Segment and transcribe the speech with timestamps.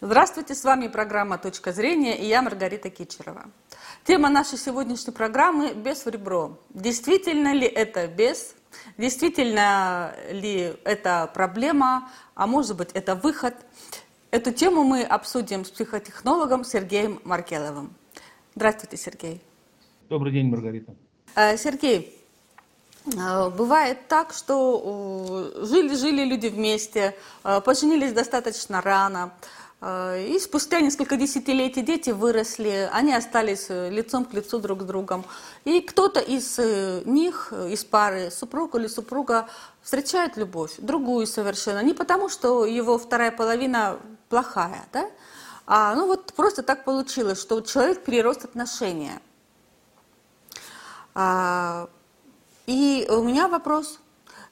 [0.00, 3.46] Здравствуйте, с вами программа «Точка зрения» и я Маргарита Кичерова.
[4.04, 6.58] Тема нашей сегодняшней программы– «Бес в ребро».
[6.70, 8.56] Действительно ли это бес?
[8.98, 12.10] Действительно ли это проблема?
[12.34, 13.54] А может быть, это выход?
[14.32, 17.94] Эту тему мы обсудим с психотехнологом Сергеем Маркеловым.
[18.56, 19.40] Здравствуйте, Сергей.
[20.08, 20.92] Добрый день, Маргарита.
[21.36, 22.20] Э, Сергей,
[23.06, 29.32] э, Бывает так, что жили-жили люди вместе, э, поженились достаточно рано,
[29.84, 35.24] и спустя несколько десятилетий дети выросли, они остались лицом к лицу друг с другом.
[35.64, 36.58] И кто-то из
[37.04, 39.48] них, из пары, супруг или супруга,
[39.82, 41.82] встречает любовь, другую совершенно.
[41.82, 43.98] Не потому, что его вторая половина
[44.30, 45.10] плохая, да?
[45.66, 49.20] а ну вот просто так получилось, что человек перерос отношения–
[51.14, 51.88] а,
[52.66, 54.00] и у меня вопрос,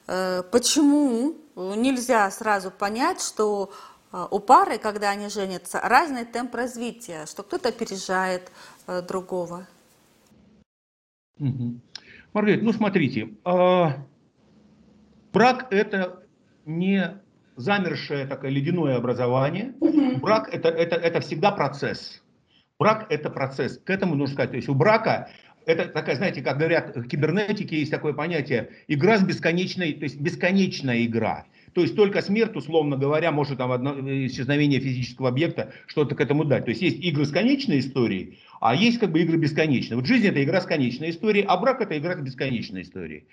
[0.07, 7.25] э, почему нельзя сразу понять, что э, у пары, когда они женятся, разный темп развития,
[7.25, 8.51] что кто-то опережает
[8.87, 9.67] э, другого?
[11.39, 11.79] Угу.
[12.33, 14.05] Маргарита, ну смотрите, а,
[15.33, 16.23] брак это
[16.65, 17.21] не
[17.55, 19.73] замершее такое ледяное образование.
[20.21, 22.23] Брак это, это, это всегда процесс.
[22.79, 23.79] Брак это процесс.
[23.79, 24.51] К этому нужно сказать.
[24.51, 25.29] То есть у брака
[25.65, 30.19] это такая, знаете, как говорят в кибернетике, есть такое понятие игра с бесконечной, то есть
[30.19, 31.45] бесконечная игра.
[31.73, 33.95] То есть только смерть, условно говоря, может там одно,
[34.27, 36.65] исчезновение физического объекта что-то к этому дать.
[36.65, 39.97] То есть есть игры с конечной историей, а есть как бы игры бесконечные.
[39.97, 43.25] Вот жизнь это игра с конечной историей, а брак это игра с бесконечной историей.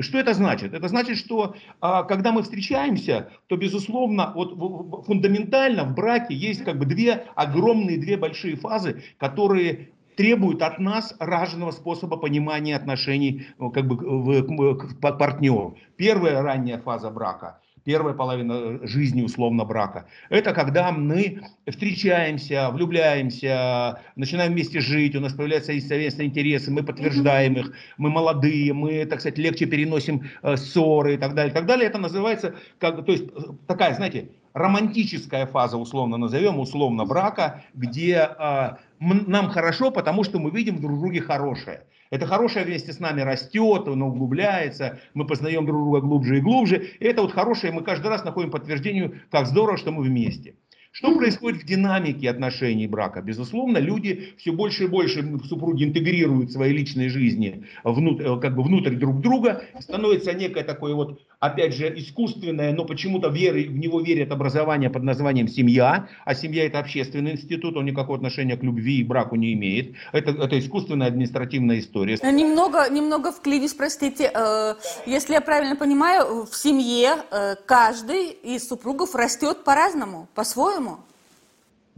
[0.00, 0.72] Что это значит?
[0.72, 6.78] Это значит, что а, когда мы встречаемся, то безусловно, вот фундаментально в браке есть как
[6.78, 13.70] бы две огромные, две большие фазы, которые требует от нас разного способа понимания отношений ну,
[13.70, 15.78] как бы, к, к партнеру.
[15.96, 24.52] Первая ранняя фаза брака, первая половина жизни условно брака, это когда мы встречаемся, влюбляемся, начинаем
[24.52, 29.38] вместе жить, у нас появляются совместные интересы, мы подтверждаем их, мы молодые, мы, так сказать,
[29.38, 31.88] легче переносим э, ссоры и так далее, и так далее.
[31.88, 38.28] Это называется, как, то есть э, такая, знаете, романтическая фаза, условно назовем, условно брака, где
[38.38, 41.84] э, нам хорошо, потому что мы видим друг в друге хорошее.
[42.10, 46.90] Это хорошее вместе с нами растет, оно углубляется, мы познаем друг друга глубже и глубже.
[46.98, 50.56] И это вот хорошее, мы каждый раз находим подтверждение, как здорово, что мы вместе.
[50.92, 53.22] Что происходит в динамике отношений брака?
[53.22, 58.64] Безусловно, люди все больше и больше супруги интегрируют свои личные жизни внутрь, э, как бы
[58.64, 59.62] внутрь друг друга.
[59.78, 65.02] Становится некое такое вот, опять же, искусственное, но почему-то веры, в него верят образование под
[65.02, 66.08] названием семья.
[66.24, 69.96] А семья это общественный институт, он никакого отношения к любви и браку не имеет.
[70.12, 72.18] Это, это искусственная административная история.
[72.22, 74.30] Немного, немного вклинюсь, простите.
[74.32, 74.74] Э,
[75.06, 80.98] если я правильно понимаю, в семье э, каждый из супругов растет по-разному, по-своему?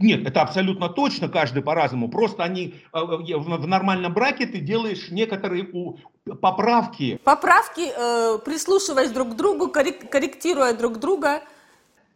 [0.03, 2.09] Нет, это абсолютно точно, каждый по-разному.
[2.09, 5.65] Просто они э, в нормальном браке ты делаешь некоторые
[6.41, 7.21] поправки.
[7.23, 11.41] Поправки, э, прислушиваясь друг к другу, корректируя друг друга.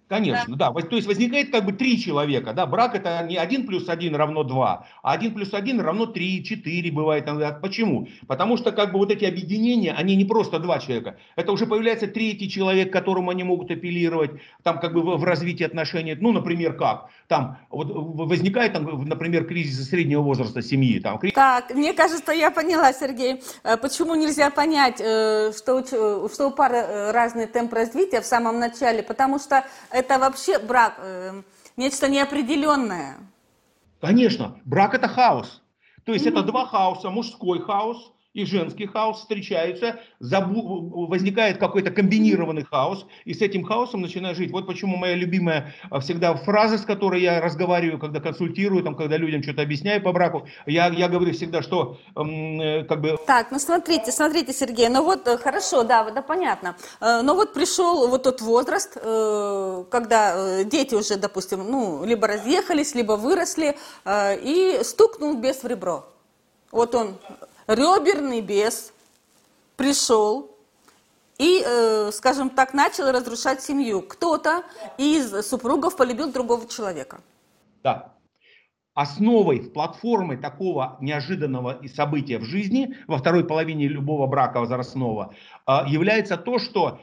[0.07, 0.71] Конечно, да.
[0.71, 0.81] да.
[0.81, 2.53] То есть возникает как бы три человека.
[2.53, 2.65] Да?
[2.65, 6.91] Брак это не один плюс один равно два, а один плюс один равно три, четыре
[6.91, 7.25] бывает.
[7.61, 8.07] Почему?
[8.27, 11.17] Потому что как бы вот эти объединения, они не просто два человека.
[11.35, 14.31] Это уже появляется третий человек, к которому они могут апеллировать
[14.63, 16.15] там как бы в, в развитии отношений.
[16.15, 17.09] Ну, например, как?
[17.27, 20.99] Там вот возникает, там, например, кризис среднего возраста семьи.
[20.99, 21.35] Там, кризис...
[21.35, 23.41] Так, мне кажется, я поняла, Сергей.
[23.63, 28.59] Э, почему нельзя понять, э, что, что у пары э, разный темп развития в самом
[28.59, 29.03] начале?
[29.03, 29.65] Потому что
[29.97, 31.41] это вообще брак, э,
[31.75, 33.17] нечто неопределенное.
[33.99, 35.63] Конечно, брак это хаос.
[36.05, 36.29] То есть mm-hmm.
[36.29, 43.33] это два хаоса, мужской хаос и женский хаос встречаются, забу- возникает какой-то комбинированный хаос, и
[43.33, 44.51] с этим хаосом начинаешь жить.
[44.51, 49.17] Вот почему моя любимая а, всегда фраза, с которой я разговариваю, когда консультирую, там, когда
[49.17, 53.17] людям что-то объясняю по браку, я, я говорю всегда, что э, как бы...
[53.25, 56.77] Так, ну смотрите, смотрите, Сергей, ну вот э, хорошо, да, да, понятно.
[57.01, 62.93] Э, но вот пришел вот тот возраст, э, когда дети уже, допустим, ну, либо разъехались,
[62.93, 63.75] либо выросли,
[64.07, 66.05] и стукнул без в ребро.
[66.71, 67.17] Вот он
[67.67, 68.93] реберный бес
[69.75, 70.57] пришел
[71.37, 74.01] и, э, скажем так, начал разрушать семью.
[74.01, 74.63] Кто-то
[74.97, 77.21] из супругов полюбил другого человека.
[77.83, 78.13] Да.
[78.95, 85.35] Основой, платформой такого неожиданного события в жизни, во второй половине любого брака возрастного,
[85.67, 86.99] э, является то, что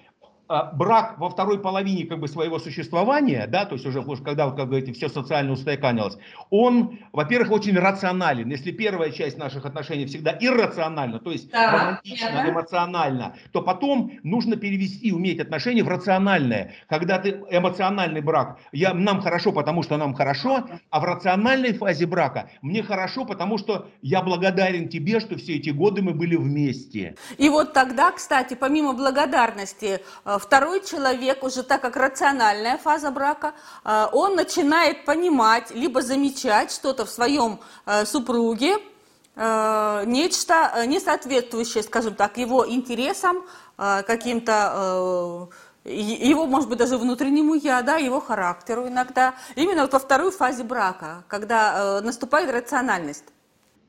[0.49, 4.93] брак во второй половине как бы своего существования, да, то есть уже когда, как говорите,
[4.93, 6.19] все социально устаканилось,
[6.51, 8.51] он, во-первых, очень рационален.
[8.51, 12.51] Если первая часть наших отношений всегда иррациональна, то есть да, романтично, да.
[12.51, 16.75] эмоционально, то потом нужно перевести, уметь отношения в рациональное.
[16.89, 22.07] Когда ты эмоциональный брак, я, нам хорошо, потому что нам хорошо, а в рациональной фазе
[22.07, 27.17] брака мне хорошо, потому что я благодарен тебе, что все эти годы мы были вместе.
[27.39, 30.01] И вот тогда, кстати, помимо благодарности,
[30.34, 33.55] Э, второй человек, уже так как рациональная фаза брака,
[33.85, 38.77] э, он начинает понимать, либо замечать что-то в своем э, супруге,
[39.37, 43.45] нечто не соответствующее, скажем так, его интересам,
[43.77, 45.49] каким-то
[45.85, 49.35] его, может быть, даже внутреннему я, да, его характеру иногда.
[49.57, 53.25] Именно во второй фазе брака, когда наступает рациональность.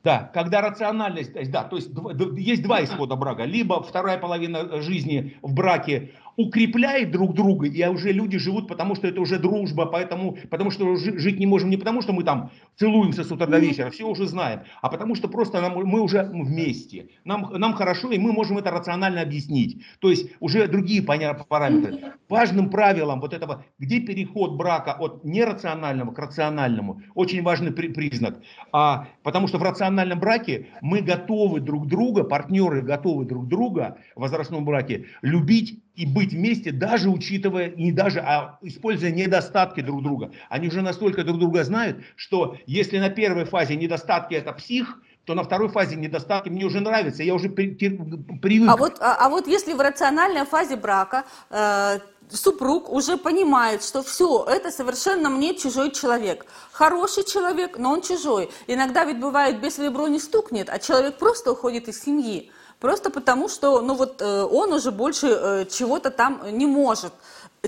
[0.02, 1.90] Да, когда рациональность, да, то есть
[2.36, 3.44] есть два исхода брака.
[3.44, 9.06] Либо вторая половина жизни в браке укрепляет друг друга, и уже люди живут, потому что
[9.06, 13.24] это уже дружба, поэтому, потому что жить не можем не потому, что мы там целуемся
[13.24, 17.08] с утра до вечера, все уже знаем, а потому что просто нам, мы уже вместе,
[17.24, 19.82] нам, нам хорошо, и мы можем это рационально объяснить.
[20.00, 22.12] То есть уже другие параметры.
[22.28, 28.40] Важным правилом вот этого, где переход брака от нерационального к рациональному, очень важный при, признак.
[28.72, 34.20] А, потому что в рациональном браке мы готовы друг друга, партнеры готовы друг друга в
[34.20, 40.30] возрастном браке любить и быть вместе, даже учитывая, не даже, а используя недостатки друг друга.
[40.50, 45.34] Они уже настолько друг друга знают, что если на первой фазе недостатки это псих, то
[45.34, 48.70] на второй фазе недостатки мне уже нравятся, я уже при, привык.
[48.70, 51.98] А вот, а, а вот если в рациональной фазе брака э,
[52.30, 56.46] супруг уже понимает, что все, это совершенно мне чужой человек.
[56.70, 58.50] Хороший человек, но он чужой.
[58.68, 62.50] Иногда ведь бывает, без ребро не стукнет, а человек просто уходит из семьи.
[62.80, 67.12] Просто потому, что ну вот, э, он уже больше э, чего-то там не может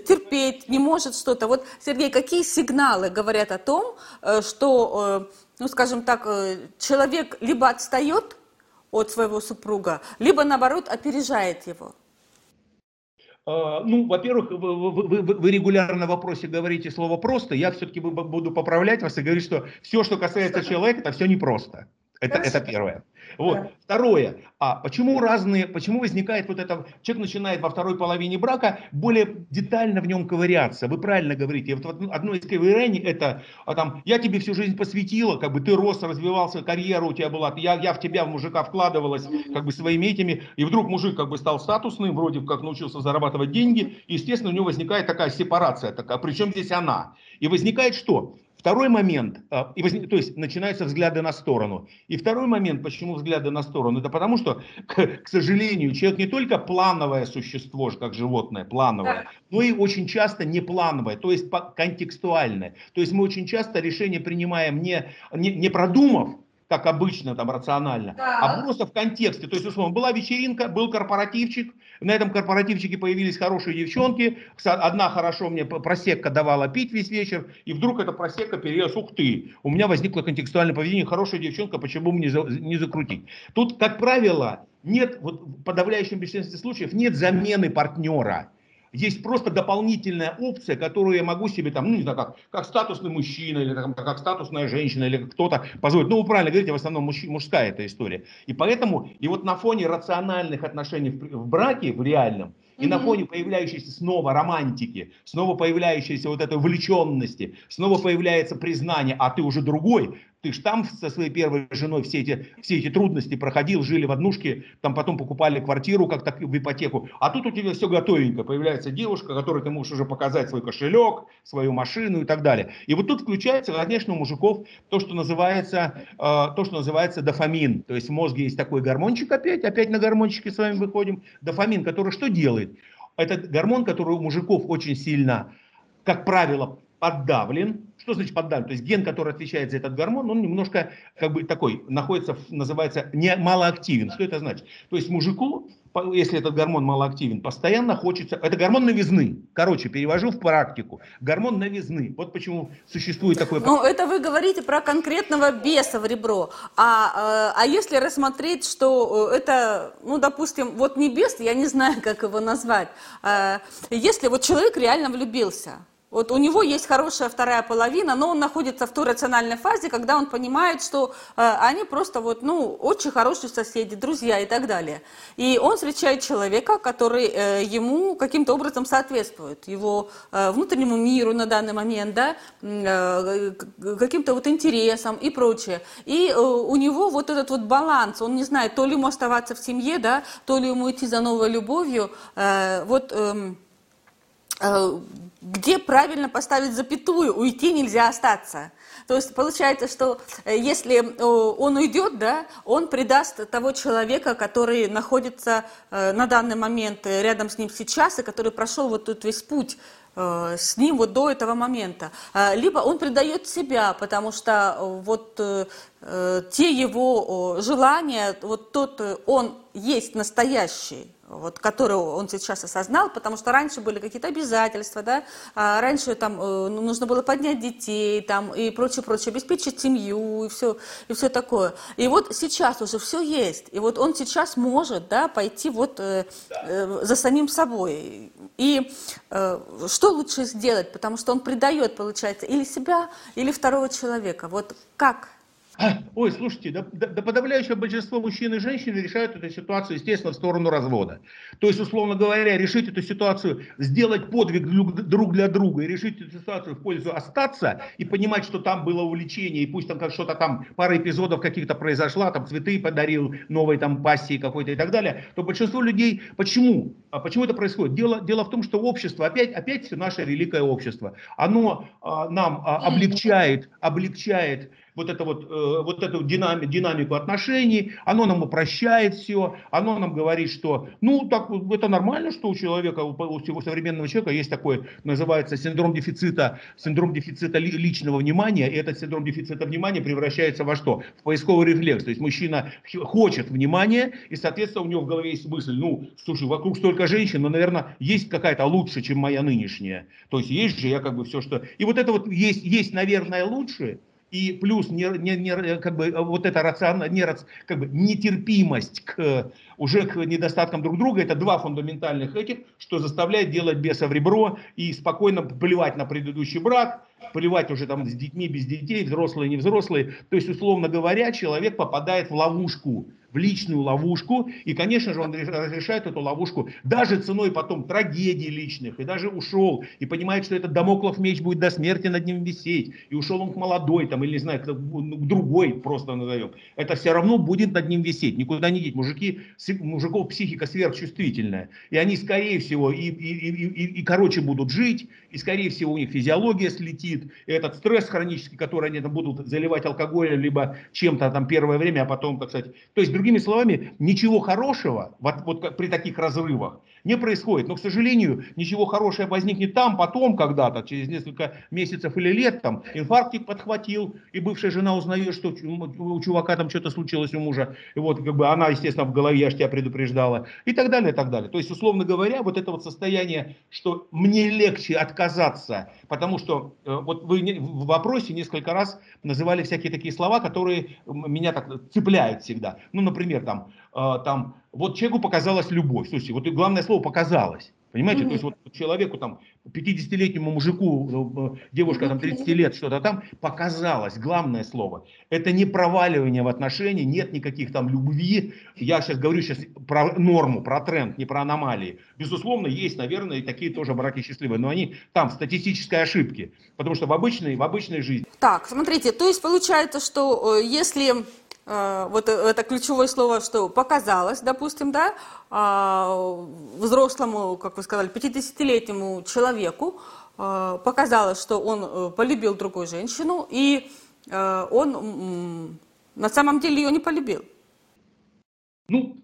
[0.07, 1.47] терпеть, не может что-то.
[1.47, 5.29] Вот, Сергей, какие сигналы говорят о том, э, что,
[5.59, 6.29] ну, скажем так,
[6.79, 8.37] человек либо отстает
[8.91, 11.95] от своего супруга, либо, наоборот, опережает его?
[13.49, 18.51] А, ну, во-первых, вы, вы, вы регулярно в вопросе говорите слово «просто», я все-таки буду
[18.51, 21.89] поправлять вас и говорить, что все, что касается человека, это все непросто.
[22.21, 23.05] Это, это первое.
[23.37, 23.55] Вот.
[23.55, 23.71] Да.
[23.81, 24.37] Второе.
[24.59, 30.01] А почему разные, почему возникает вот это, человек начинает во второй половине брака более детально
[30.01, 30.89] в нем ковыряться.
[30.89, 31.75] Вы правильно говорите.
[31.77, 35.77] Вот одно из ковыряний это, а там, я тебе всю жизнь посвятила, как бы ты
[35.77, 39.73] рос, развивался, карьера у тебя была, я, я в тебя, в мужика вкладывалась, как бы
[39.73, 44.15] своими этими, и вдруг мужик как бы стал статусным, вроде как научился зарабатывать деньги, и,
[44.15, 47.15] естественно, у него возникает такая сепарация, такая, причем здесь она.
[47.39, 48.35] И возникает что?
[48.59, 51.89] Второй момент, а, то есть начинаются взгляды на сторону.
[52.09, 56.27] И второй момент, почему взгляды на сторону, это потому что, к, к сожалению, человек не
[56.27, 62.75] только плановое существо, как животное, плановое, но и очень часто неплановое, то есть контекстуальное.
[62.95, 66.31] То есть мы очень часто решения принимаем не, не, не продумав,
[66.69, 68.39] как обычно, там, рационально, да.
[68.41, 69.47] а просто в контексте.
[69.47, 75.49] То есть, условно, была вечеринка, был корпоративчик, на этом корпоративчике появились хорошие девчонки, одна хорошо
[75.49, 79.89] мне просекка давала пить весь вечер, и вдруг эта просекка перелез, ух ты, у меня
[79.89, 83.25] возникло контекстуальное поведение, хорошая девчонка, почему бы не, за, не закрутить.
[83.55, 88.51] Тут, как правило, нет, вот в подавляющем большинстве случаев, нет замены партнера
[88.93, 93.11] есть просто дополнительная опция, которую я могу себе там, ну не знаю, как, как статусный
[93.11, 96.09] мужчина, или там, как статусная женщина, или кто-то позволить.
[96.09, 98.25] Ну, вы правильно говорите, в основном мужч, мужская эта история.
[98.47, 103.01] И поэтому, и вот на фоне рациональных отношений в, в браке, в реальном, и на
[103.01, 109.63] фоне появляющейся снова романтики, снова появляющейся вот этой увлеченности, снова появляется признание, а ты уже
[109.63, 114.07] другой, ты ж там со своей первой женой все эти, все эти трудности проходил, жили
[114.07, 117.09] в однушке, там потом покупали квартиру как так в ипотеку.
[117.19, 118.45] А тут у тебя все готовенько.
[118.45, 122.73] Появляется девушка, которой ты можешь уже показать свой кошелек, свою машину и так далее.
[122.87, 127.83] И вот тут включается, конечно, у мужиков то, что называется, э, то, что называется дофамин.
[127.83, 131.25] То есть в мозге есть такой гормончик опять, опять на гормончике с вами выходим.
[131.41, 132.79] Дофамин, который что делает?
[133.17, 135.53] Это гормон, который у мужиков очень сильно,
[136.05, 137.87] как правило, подавлен.
[137.99, 138.67] Что значит подавлен?
[138.67, 143.11] То есть ген, который отвечает за этот гормон, он немножко как бы такой, находится, называется,
[143.13, 144.11] не малоактивен.
[144.11, 144.67] Что это значит?
[144.91, 145.69] То есть мужику,
[146.13, 149.39] если этот гормон малоактивен, постоянно хочется, это гормон новизны.
[149.53, 151.01] Короче, перевожу в практику.
[151.21, 152.15] Гормон новизны.
[152.17, 153.61] Вот почему существует такой...
[153.61, 156.51] Ну, это вы говорите про конкретного беса в ребро.
[156.77, 161.67] А, а, а если рассмотреть, что э, это, ну, допустим, вот не бес, я не
[161.67, 162.89] знаю, как его назвать.
[163.23, 165.79] А, если вот человек реально влюбился,
[166.11, 170.17] Вот у него есть хорошая вторая половина, но он находится в той рациональной фазе, когда
[170.17, 175.03] он понимает, что э, они просто вот, ну, очень хорошие соседи, друзья и так далее.
[175.37, 181.45] И он встречает человека, который э, ему каким-то образом соответствует, его э, внутреннему миру на
[181.45, 183.53] данный момент, да, э,
[183.99, 185.83] каким-то вот интересам и прочее.
[186.07, 189.55] И э, у него вот этот вот баланс, он не знает, то ли ему оставаться
[189.55, 192.11] в семье, да, то ли ему идти за новой любовью.
[192.35, 193.13] Э, вот...
[193.13, 193.55] Э,
[195.41, 198.73] где правильно поставить запятую, уйти нельзя остаться.
[199.07, 204.89] То есть получается, что э, если э, он уйдет, да, он предаст того человека, который
[204.89, 209.79] находится на данный момент рядом с ним сейчас и который прошел вот тут весь путь
[210.17, 212.11] с ним вот до этого момента.
[212.55, 221.15] Либо он предает себя, потому что вот те его желания, вот тот он есть настоящий,
[221.29, 226.41] вот, которую он сейчас осознал, потому что раньше были какие-то обязательства, да, а раньше там
[226.41, 231.13] э, ну, нужно было поднять детей, там и прочее, прочее, обеспечить семью и все, и
[231.13, 231.75] все такое.
[231.97, 236.25] И вот сейчас уже все есть, и вот он сейчас может, да, пойти вот э,
[236.51, 238.33] э, за самим собой.
[238.57, 238.93] И
[239.31, 244.49] э, что лучше сделать, потому что он предает, получается, или себя, или второго человека.
[244.49, 245.29] Вот как?
[246.17, 250.37] Ой, слушайте, да, да, да подавляющее большинство мужчин и женщин решают эту ситуацию, естественно, в
[250.37, 251.21] сторону развода.
[251.61, 256.33] То есть, условно говоря, решить эту ситуацию, сделать подвиг друг для друга и решить эту
[256.33, 260.35] ситуацию в пользу остаться и понимать, что там было увлечение, и пусть там как что-то
[260.35, 265.27] там, пара эпизодов каких-то произошла, там цветы подарил новой там пассии какой-то и так далее,
[265.37, 266.97] то большинство людей, почему?
[267.13, 267.95] А почему это происходит?
[267.95, 272.79] Дело, дело в том, что общество, опять, опять наше великое общество, оно а, нам а,
[272.79, 279.55] облегчает, облегчает вот, это вот, э, вот эту динами, динамику отношений, оно нам упрощает все,
[279.71, 284.33] оно нам говорит, что ну так это нормально, что у человека, у, у современного человека
[284.33, 290.65] есть такой, называется синдром дефицита, синдром дефицита личного внимания, и этот синдром дефицита внимания превращается
[290.65, 291.05] во что?
[291.21, 292.73] В поисковый рефлекс, то есть мужчина
[293.05, 297.43] хочет внимания, и соответственно у него в голове есть мысль, ну слушай, вокруг столько женщин,
[297.43, 301.25] но наверное есть какая-то лучше, чем моя нынешняя, то есть есть же я как бы
[301.25, 301.63] все, что...
[301.79, 304.01] И вот это вот есть, есть наверное лучше,
[304.31, 307.27] и плюс не, не, не, как бы, вот эта рацион, не,
[307.67, 313.51] как бы, нетерпимость к, уже к недостаткам друг друга, это два фундаментальных этих, что заставляет
[313.51, 318.49] делать беса в ребро и спокойно плевать на предыдущий брак, плевать уже там с детьми,
[318.49, 320.15] без детей, взрослые, не взрослые.
[320.31, 325.35] То есть, условно говоря, человек попадает в ловушку в личную ловушку, и, конечно же, он
[325.35, 330.73] разрешает эту ловушку даже ценой потом трагедий личных, и даже ушел, и понимает, что этот
[330.73, 334.33] домоклов меч будет до смерти над ним висеть, и ушел он к молодой, там, или,
[334.33, 338.81] не знаю, к другой просто назовем, это все равно будет над ним висеть, никуда не
[338.81, 338.95] деть.
[338.95, 339.41] Мужики,
[339.81, 345.09] мужиков психика сверхчувствительная, и они, скорее всего, и, и, и, и, и короче будут жить,
[345.31, 349.85] и, скорее всего, у них физиология слетит, этот стресс хронический, который они там будут заливать
[349.85, 354.39] алкоголем, либо чем-то там первое время, а потом, так сказать, то есть Другими словами, ничего
[354.39, 357.69] хорошего вот, вот при таких разрывах не происходит.
[357.69, 362.85] Но, к сожалению, ничего хорошего возникнет там, потом когда-то, через несколько месяцев или лет, там,
[362.93, 367.99] инфарктик подхватил, и бывшая жена узнает, что у чувака там что-то случилось у мужа, и
[367.99, 371.15] вот как бы она, естественно, в голове, я же тебя предупреждала, и так далее, и
[371.15, 371.51] так далее.
[371.51, 376.95] То есть, условно говоря, вот это вот состояние, что мне легче отказаться, потому что э,
[376.95, 382.77] вот вы в вопросе несколько раз называли всякие такие слова, которые меня так цепляют всегда.
[382.93, 383.73] Ну, например, там,
[384.25, 386.09] там, вот человеку показалась любовь.
[386.09, 387.73] Слушайте, вот главное слово показалось.
[387.91, 388.27] Понимаете, mm-hmm.
[388.27, 394.19] то есть вот человеку там, 50-летнему мужику, э, девушка там 30 лет, что-то там, показалось,
[394.19, 395.07] главное слово.
[395.31, 398.53] Это не проваливание в отношении, нет никаких там любви.
[398.77, 401.99] Я сейчас говорю сейчас про норму, про тренд, не про аномалии.
[402.19, 406.53] Безусловно, есть, наверное, и такие тоже браки счастливые, но они там статистической ошибки.
[406.77, 408.27] Потому что в обычной, в обычной жизни...
[408.39, 414.41] Так, смотрите, то есть получается, что э, если Э, вот это ключевое слово, что показалось,
[414.41, 415.15] допустим, да,
[415.51, 416.47] а,
[416.79, 420.01] взрослому, как вы сказали, 50-летнему человеку
[420.39, 423.91] э, показалось, что он э, полюбил другую женщину, и
[424.31, 425.79] он
[426.15, 427.43] на самом деле ее не полюбил.
[428.89, 429.17] Ну,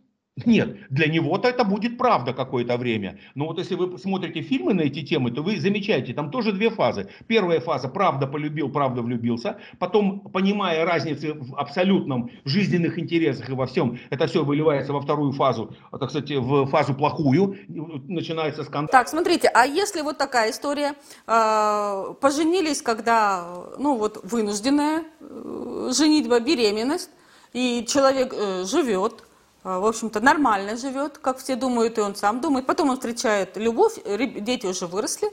[0.44, 3.20] нет, для него-то это будет правда какое-то время.
[3.36, 6.70] Но вот если вы смотрите фильмы на эти темы, то вы замечаете, там тоже две
[6.70, 7.08] фазы.
[7.28, 9.58] Первая фаза– правда полюбил, правда влюбился.
[9.78, 15.32] Потом, понимая разницы в абсолютном жизненных интересах и во всем, это все выливается во вторую
[15.32, 17.56] фазу, так сказать, в фазу плохую,
[18.08, 18.90] начинается скандал.
[18.90, 20.94] Так, смотрите, а если вот такая история,
[21.28, 23.46] э, поженились, когда,
[23.78, 27.10] ну вот, вынужденная э, женитьба, беременность,
[27.52, 29.33] и человек э, живет, а,
[29.64, 32.66] в общем-то, нормально живет, как все думают, и он сам думает.
[32.66, 35.30] Потом он встречает любовь, дети уже выросли,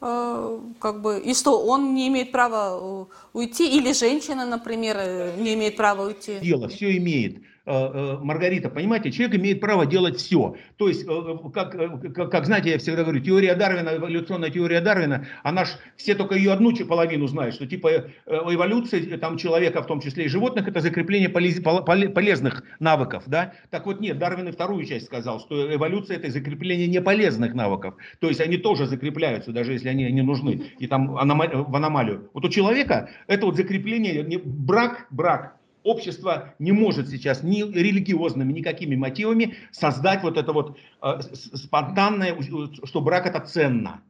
[0.00, 5.36] Э, как бы, и что, он не имеет права э, уйти, или женщина, например, э,
[5.38, 6.38] не имеет права уйти?
[6.40, 7.38] Дело, все имеет.
[7.68, 10.54] Э, э, Маргарита, понимаете, человек имеет право делать все.
[10.76, 11.72] То есть, э, как,
[12.14, 16.36] как, как знаете, я всегда говорю, теория Дарвина, эволюционная теория Дарвина, она ж, все только
[16.36, 20.80] ее одну половину знают, что типа эволюция там человека, в том числе и животных, это
[20.80, 23.54] закрепление полез, полезных навыков, да?
[23.70, 27.94] Так вот нет, Дарвин и вторую часть сказал, что эволюция это закрепление неполезных навыков.
[28.20, 32.30] То есть они тоже закрепляются, даже если они не нужны, и там в аномалию.
[32.32, 38.96] Вот у человека это вот закрепление, брак, брак, общество не может сейчас ни религиозными, никакими
[38.96, 41.20] мотивами создать вот это вот э,
[41.54, 42.36] спонтанное,
[42.84, 44.02] что брак это ценно.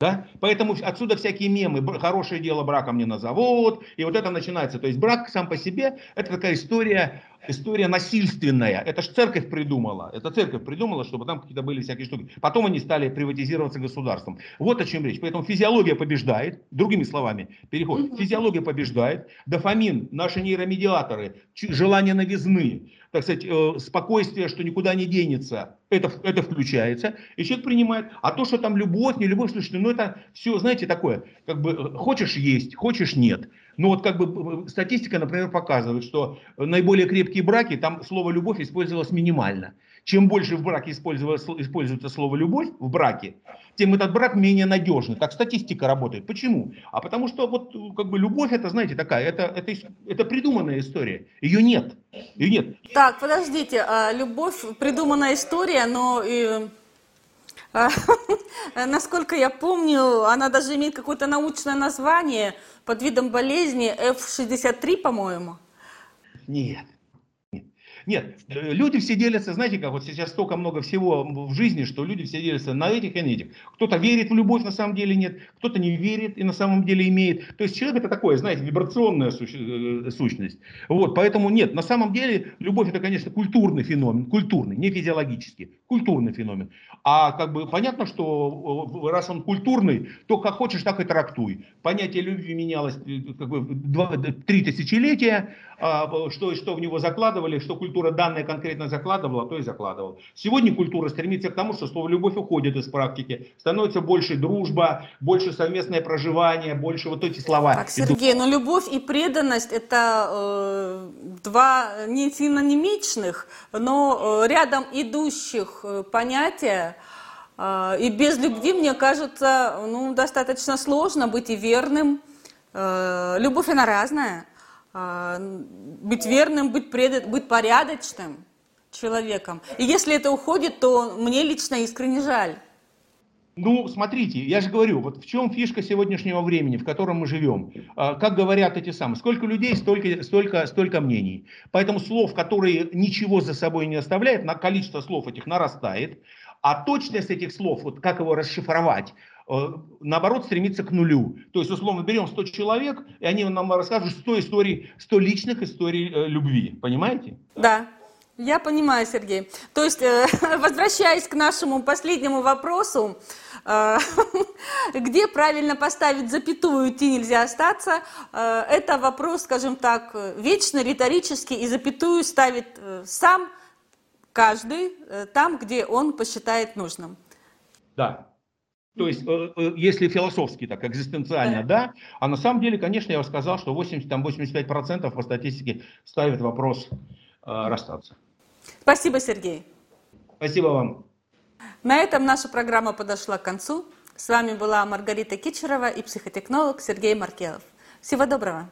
[0.00, 0.28] Да?
[0.38, 4.78] Поэтому отсюда всякие мемы, хорошее дело брака мне назовут, и вот это начинается.
[4.78, 8.80] То есть брак сам по себе, это такая история, история насильственная.
[8.80, 10.10] Это же церковь придумала.
[10.14, 12.28] Это церковь придумала, чтобы там какие-то были всякие штуки.
[12.40, 14.38] Потом они стали приватизироваться государством.
[14.58, 15.20] Вот о чем речь.
[15.20, 18.18] Поэтому физиология побеждает, другими словами, переход.
[18.18, 25.76] Физиология побеждает, дофамин, наши нейромедиаторы, желание новизны, так сказать, э, спокойствие, что никуда не денется,
[25.88, 28.06] это, это включается, и человек принимает.
[28.20, 31.70] А то, что там любовь, не любовь, слушайте, ну это все, знаете, такое, как бы
[31.70, 33.48] э, хочешь есть, хочешь нет.
[33.78, 38.60] Ну вот как бы э, статистика, например, показывает, что наиболее крепкие браки, там слово любовь
[38.60, 39.72] использовалось минимально.
[40.04, 43.36] Чем больше в браке используется слово любовь в браке,
[43.76, 45.16] тем этот брак менее надежный.
[45.16, 46.26] Так статистика работает.
[46.26, 46.72] Почему?
[46.90, 49.72] А потому что вот как бы любовь это, знаете, такая, это, это,
[50.06, 51.26] это придуманная история.
[51.40, 51.94] Ее нет.
[52.36, 52.76] Ее нет.
[52.94, 56.68] Так, подождите, а любовь придуманная история, но а,
[58.74, 65.56] насколько я помню, она даже имеет какое-то научное название под видом болезни F63, по-моему.
[66.46, 66.86] Нет.
[68.08, 72.06] Нет, э, люди все делятся, знаете, как вот сейчас столько много всего в жизни, что
[72.06, 73.48] люди все делятся на этих и на этих.
[73.74, 77.06] Кто-то верит в любовь, на самом деле нет, кто-то не верит и на самом деле
[77.06, 77.54] имеет.
[77.58, 80.58] То есть человек это такое, знаете, вибрационная э, сущность.
[80.88, 86.32] Вот, поэтому нет, на самом деле любовь это, конечно, культурный феномен, культурный, не физиологический, культурный
[86.32, 86.70] феномен.
[87.04, 91.66] А как бы понятно, что э, раз он культурный, то как хочешь, так и трактуй.
[91.82, 92.94] Понятие любви менялось
[93.38, 94.12] как бы, два,
[94.46, 99.62] три тысячелетия, а, что, что в него закладывали, что культура данное конкретно закладывала, то и
[99.62, 100.16] закладывала.
[100.34, 103.52] Сегодня культура стремится к тому, что слово «любовь» уходит из практики.
[103.58, 107.74] Становится больше дружба, больше совместное проживание, больше вот эти слова.
[107.74, 111.10] Так, Сергей, но любовь и преданность– это э,
[111.44, 116.87] два не синонимичных, но э, рядом идущих э, понятия.
[117.58, 122.22] Э, и без любви, мне кажется, ну, достаточно сложно быть и верным.
[122.72, 124.46] Э, любовь, она разная.
[124.94, 127.28] А, быть верным, быть, пред...
[127.28, 128.44] быть порядочным
[128.90, 129.60] человеком.
[129.76, 132.56] И если это уходит, то мне лично искренне жаль.
[133.54, 137.72] Ну, смотрите, я же говорю, вот в чем фишка сегодняшнего времени, в котором мы живем.
[137.96, 141.46] А, как говорят эти самые, сколько людей, столько, столько, столько мнений.
[141.70, 146.22] Поэтому слов, которые ничего за собой не оставляют, на количество слов этих нарастает,
[146.62, 149.14] а точность этих слов, вот как его расшифровать,
[149.48, 149.68] Э,
[150.00, 151.38] наоборот, стремится к нулю.
[151.52, 156.12] То есть, условно, берем 100 человек, и они нам расскажут 100 историй, 100 личных историй
[156.12, 156.78] э, любви.
[156.82, 157.38] Понимаете?
[157.56, 157.86] Да.
[158.36, 159.50] Я понимаю, Сергей.
[159.72, 160.26] То есть, э,
[160.58, 163.18] возвращаясь к нашему последнему вопросу,
[164.94, 168.00] где правильно поставить запятую, идти нельзя остаться,
[168.32, 173.50] это вопрос, скажем так, вечно риторический, и запятую ставит сам
[174.38, 174.92] каждый
[175.34, 177.16] там, где он посчитает нужным.
[177.96, 178.28] Да,
[178.98, 183.22] то есть, э, э, если философски, так, экзистенциально, да, а на самом деле, конечно, я
[183.22, 186.96] сказал, что 80-85% по статистике ставят вопрос э,
[187.44, 188.16] расстаться.
[188.82, 189.64] Спасибо, Сергей.
[190.36, 191.04] Спасибо вам.
[191.84, 193.86] На этом наша программа подошла к концу.
[194.16, 197.62] С вами была Маргарита Кичерова и психотехнолог Сергей Маркелов.
[198.00, 198.68] Всего доброго.